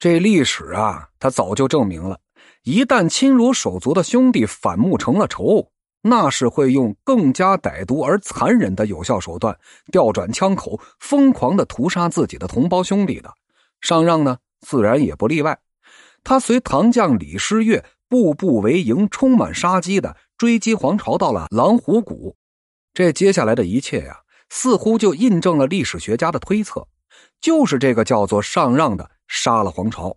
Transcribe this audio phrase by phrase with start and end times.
[0.00, 2.18] 这历史啊，他早就证明了，
[2.62, 5.68] 一旦亲如手足的兄弟反目成了仇，
[6.00, 9.58] 那是会用更加歹毒而残忍的有效手段，
[9.92, 13.30] 调转枪口，疯狂的屠杀自己的同胞兄弟的。
[13.82, 15.58] 上让呢，自然也不例外。
[16.24, 22.34] 他随唐将李师岳步步为营，充满杀机的追击皇朝到了狼虎谷。
[22.94, 26.88] 这接下来的一切呀，似乎就印证了历史学家的推测，
[27.38, 29.10] 就是这个叫做上让的。
[29.30, 30.16] 杀了黄巢。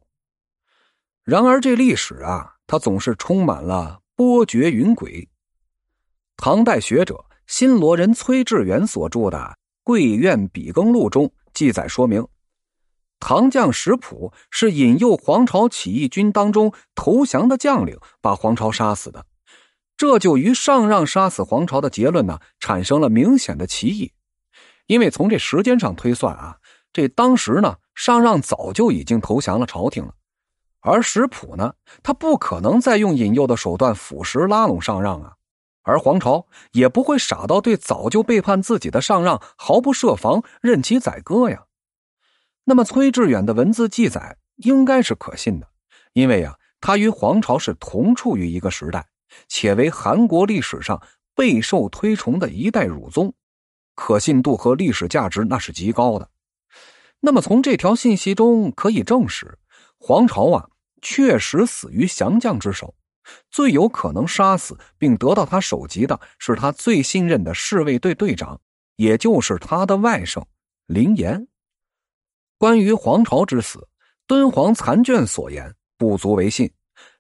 [1.24, 5.30] 然而，这历史啊，它总是充满了波谲云诡。
[6.36, 9.38] 唐代学者新罗人崔致远所著的
[9.84, 12.28] 《贵院笔耕录》中记载说明，
[13.20, 19.26] 唐将石普是引诱黄巢起义军当中投降的将领，把黄巢杀死的。
[19.96, 24.12] 这就与上让杀死黄巢的结论呢，产生了明显的歧义。
[24.88, 26.58] 因为从这时间上推算啊，
[26.92, 27.78] 这当时呢。
[27.96, 30.16] 上让早就已经投降了朝廷了，
[30.82, 35.36] 而石普呢，他不可能再用引诱的手段腐蚀拉拢上让啊，
[35.84, 41.66] 而黄巢也不会傻到对早就背叛自己的上让毫不设防，任其宰割呀。
[42.66, 45.68] 那么崔致远的文字记载应该是可信的，
[46.14, 49.08] 因为呀，他与黄巢是同处于一个时代，
[49.48, 51.02] 且为韩国历史上
[51.36, 53.34] 备受推崇的一代儒宗，
[53.96, 56.30] 可信度和历史价值那是极高的。
[57.26, 59.58] 那么，从这条信息中可以证实，
[59.98, 60.68] 黄巢啊
[61.02, 62.94] 确实死于降将之手。
[63.50, 68.60] 最有可能杀死并得到他首级的是他最信任的侍卫队队长，
[68.98, 70.44] 也就是他的外甥
[70.88, 71.48] 林岩。
[72.58, 73.88] 关于黄巢之死，
[74.28, 76.70] 敦煌残卷所言不足为信。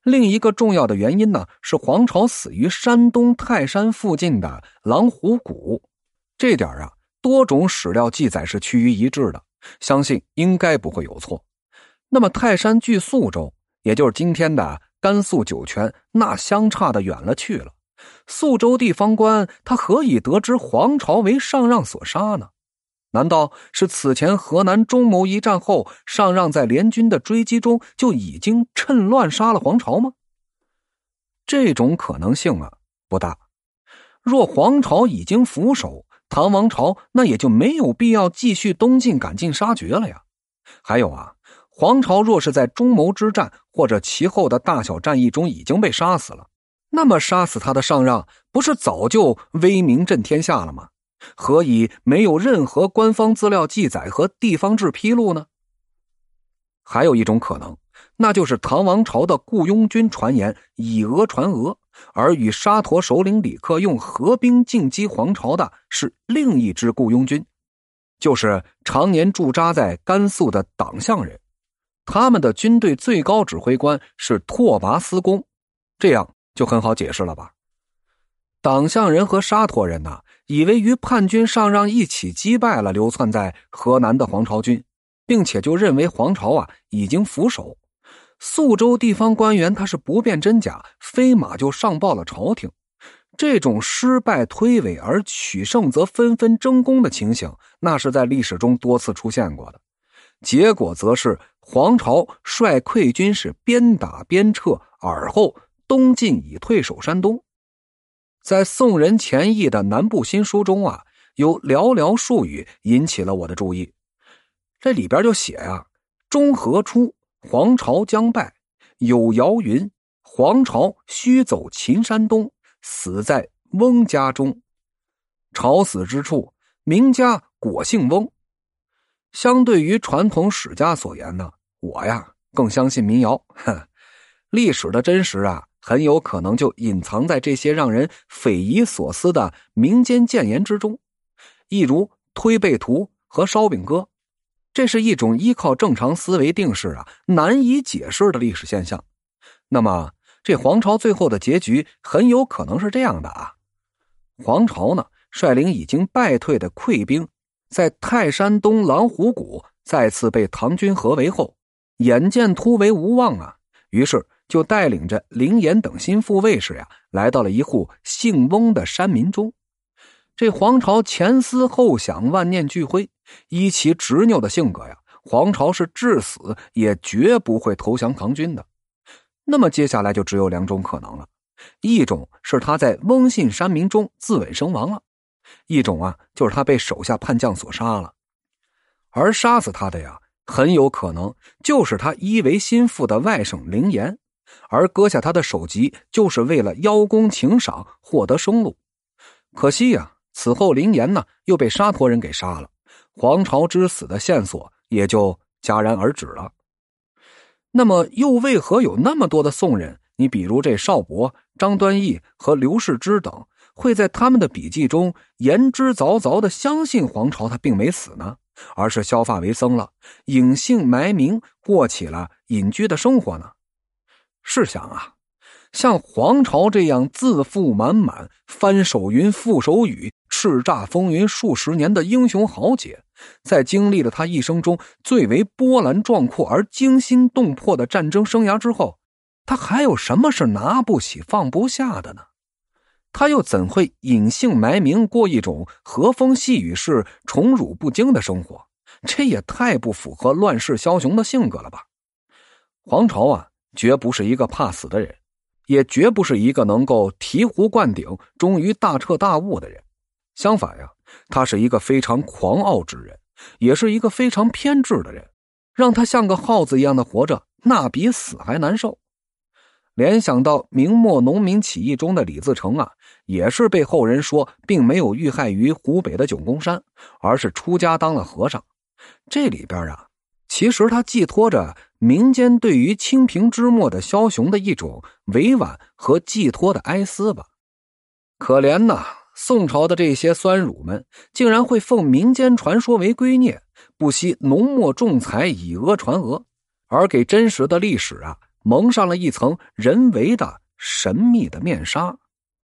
[0.03, 5.81] 另一个重要的原因呢，是黄巢死于山东泰山附近的狼虎谷。
[6.37, 9.41] 这点啊，多种史料记载是趋于一致的。
[9.79, 11.43] 相信应该不会有错。
[12.09, 17.73] 那么泰山距宿州，也就是今天的甘肃酒泉，那相差的远了去了。
[18.27, 22.49] 宿州地方官他何以得知黄巢为上让所杀呢？
[23.11, 30.13] 难道是此前河南中牟一战后，上让在联军的追击中就已经趁乱杀了黄巢吗？
[31.45, 32.71] 这种可能性啊
[33.07, 33.37] 不大。
[34.21, 36.05] 若黄巢已经俯首。
[36.33, 40.23] 唐王朝那也就没有必要继续东进赶尽杀绝了呀。
[40.81, 41.35] 还有啊，
[41.69, 46.47] 黄巢若是在中牟之战或者其后的大小战役中已经被杀死了，
[46.89, 50.87] 那么杀死他的上让不是早就威名震天下了吗？
[51.35, 55.45] 何以没有任何官方资料记载和地方志披露呢？
[56.83, 57.77] 还有一种可能，
[58.17, 61.77] 那就是唐王朝的雇佣军传言以讹传讹。
[62.13, 67.45] 而与沙陀首领李克用合兵进击黄巢的是另一支雇佣军，
[68.19, 71.39] 就是常年驻扎在甘肃的党项人，
[72.05, 75.43] 他们的军队最高指挥官是拓跋思恭，
[75.97, 77.51] 这样就很好解释了吧？
[78.61, 84.83] 党项人和沙陀人呐，以为与叛军上让一起击败了流窜在河南的黄巢军，
[85.25, 87.77] 并且就认为黄巢啊已经俯首。
[88.45, 92.69] 宿州地方官员他是不辨真假，飞马就上报了朝廷。
[93.37, 97.49] 这种失败推诿而取胜则纷纷争功的情形，
[97.79, 99.79] 那是在历史中多次出现过的。
[100.41, 105.55] 结果则是黄巢率溃军是边打边撤，而后
[105.87, 107.41] 东晋以退守山东。
[108.43, 111.03] 在宋人钱毅的《南部新书》中啊，
[111.35, 113.93] 有寥寥数语引起了我的注意。
[114.81, 115.85] 这里边就写呀
[116.29, 117.15] ：“中和初。”
[117.49, 118.53] 黄巢将败，
[118.99, 122.49] 有谣云：黄巢须走秦山东，
[122.81, 124.61] 死在翁家中。
[125.51, 128.31] 朝死之处，名家果姓翁。
[129.33, 133.45] 相对于传统史家所言呢，我呀更相信民谣。
[134.49, 140.97] 历史的真实啊，很有可能就隐藏在这些让人匪夷所思的民间谏言之中，
[141.67, 144.07] 一如推背图和烧饼歌。
[144.73, 149.03] 这是一种依靠正常思维定式啊难以解释的历史现象。
[149.69, 150.11] 那么，
[150.43, 153.53] 这黄巢最后的结局很有可能是这样的啊：
[154.43, 157.27] 黄巢呢率领已经败退的溃兵，
[157.69, 161.55] 在泰山东狼虎谷再次被唐军合围后，
[161.97, 163.55] 眼见突围无望啊，
[163.91, 169.53] 于是就带领着林岩等心腹卫士呀，来到了一户姓翁的山民中。
[170.35, 173.09] 这黄巢前思后想，万念俱灰。
[173.49, 178.65] 依其执拗的性格呀，黄巢是至死也绝不会投降唐军的。
[179.45, 181.27] 那么接下来就只有两种可能了：
[181.81, 184.97] 一种是他在翁信山民中自刎身亡了；
[185.67, 188.13] 一种啊，就是他被手下叛将所杀了。
[189.11, 191.33] 而杀死他的呀，很有可能
[191.63, 194.17] 就是他依为心腹的外甥凌岩，
[194.69, 198.77] 而割下他的首级就是为了邀功请赏，获得生路。
[199.55, 202.69] 可惜呀，此后林岩呢又被沙陀人给杀了，
[203.15, 206.51] 黄巢之死的线索也就戛然而止了。
[207.71, 209.99] 那么，又为何有那么多的宋人？
[210.17, 218.37] 你比如这邵伯、张端义和刘世之等，会在他们的笔记中言之凿凿的相信黄巢他并没死呢？
[218.75, 219.89] 而是削发为僧了，
[220.25, 223.49] 隐姓埋名，过起了隐居的生活呢。
[224.43, 225.15] 试想啊，
[225.71, 233.01] 像黄巢这样自负满满、翻手云覆手雨、叱咤风云数十年的英雄豪杰，
[233.43, 238.99] 在经历了他一生中最为波澜壮阔而惊心动魄的战争生涯之后，
[239.45, 242.23] 他还有什么是拿不起放不下的呢？
[243.13, 248.59] 他又怎会隐姓埋名过一种和风细雨式、宠辱不惊的生活？
[249.07, 251.83] 这也太不符合乱世枭雄的性格了吧！
[252.83, 253.47] 黄巢啊，
[253.77, 255.15] 绝不是一个怕死的人，
[255.67, 259.81] 也绝不是一个能够醍醐灌顶、终于大彻大悟的人。
[260.35, 260.87] 相反呀，
[261.29, 263.19] 他是一个非常狂傲之人，
[263.59, 265.29] 也是一个非常偏执的人。
[265.73, 268.99] 让他像个耗子一样的活着，那比死还难受。
[269.95, 272.91] 联想到明末农民起义中的李自成啊，
[273.25, 276.83] 也是被后人说并没有遇害于湖北的九宫山，
[277.21, 278.63] 而是出家当了和尚。
[279.29, 280.07] 这里边啊，
[280.47, 287.45] 其实他寄托着民间对于清平之末的枭雄的一种委婉和寄托的哀思吧。
[288.37, 293.59] 可怜呐，宋朝的这些酸儒们，竟然会奉民间传说为圭臬，
[293.97, 296.45] 不惜浓墨重彩以讹传讹，
[296.87, 298.37] 而给真实的历史啊。
[298.65, 302.17] 蒙上了一层人为的神秘的面纱。